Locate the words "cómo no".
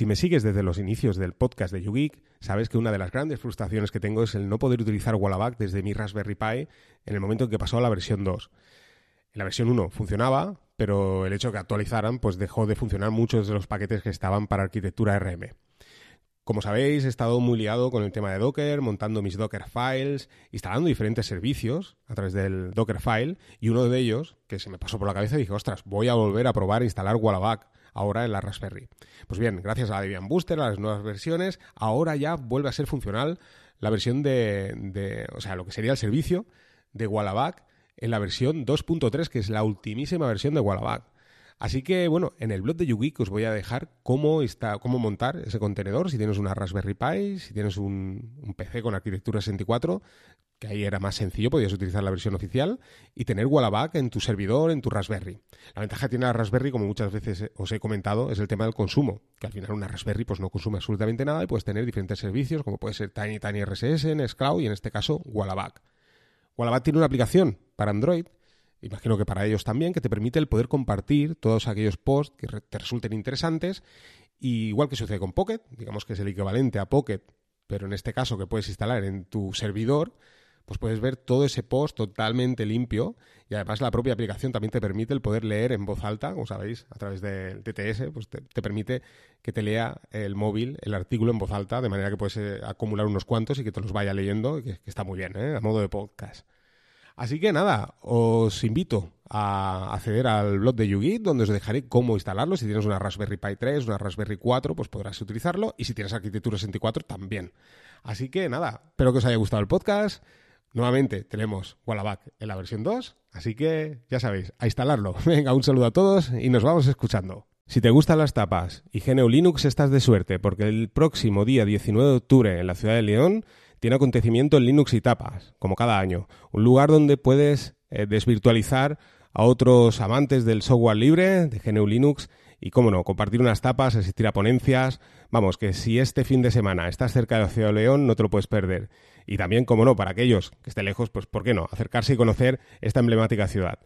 132.70-133.02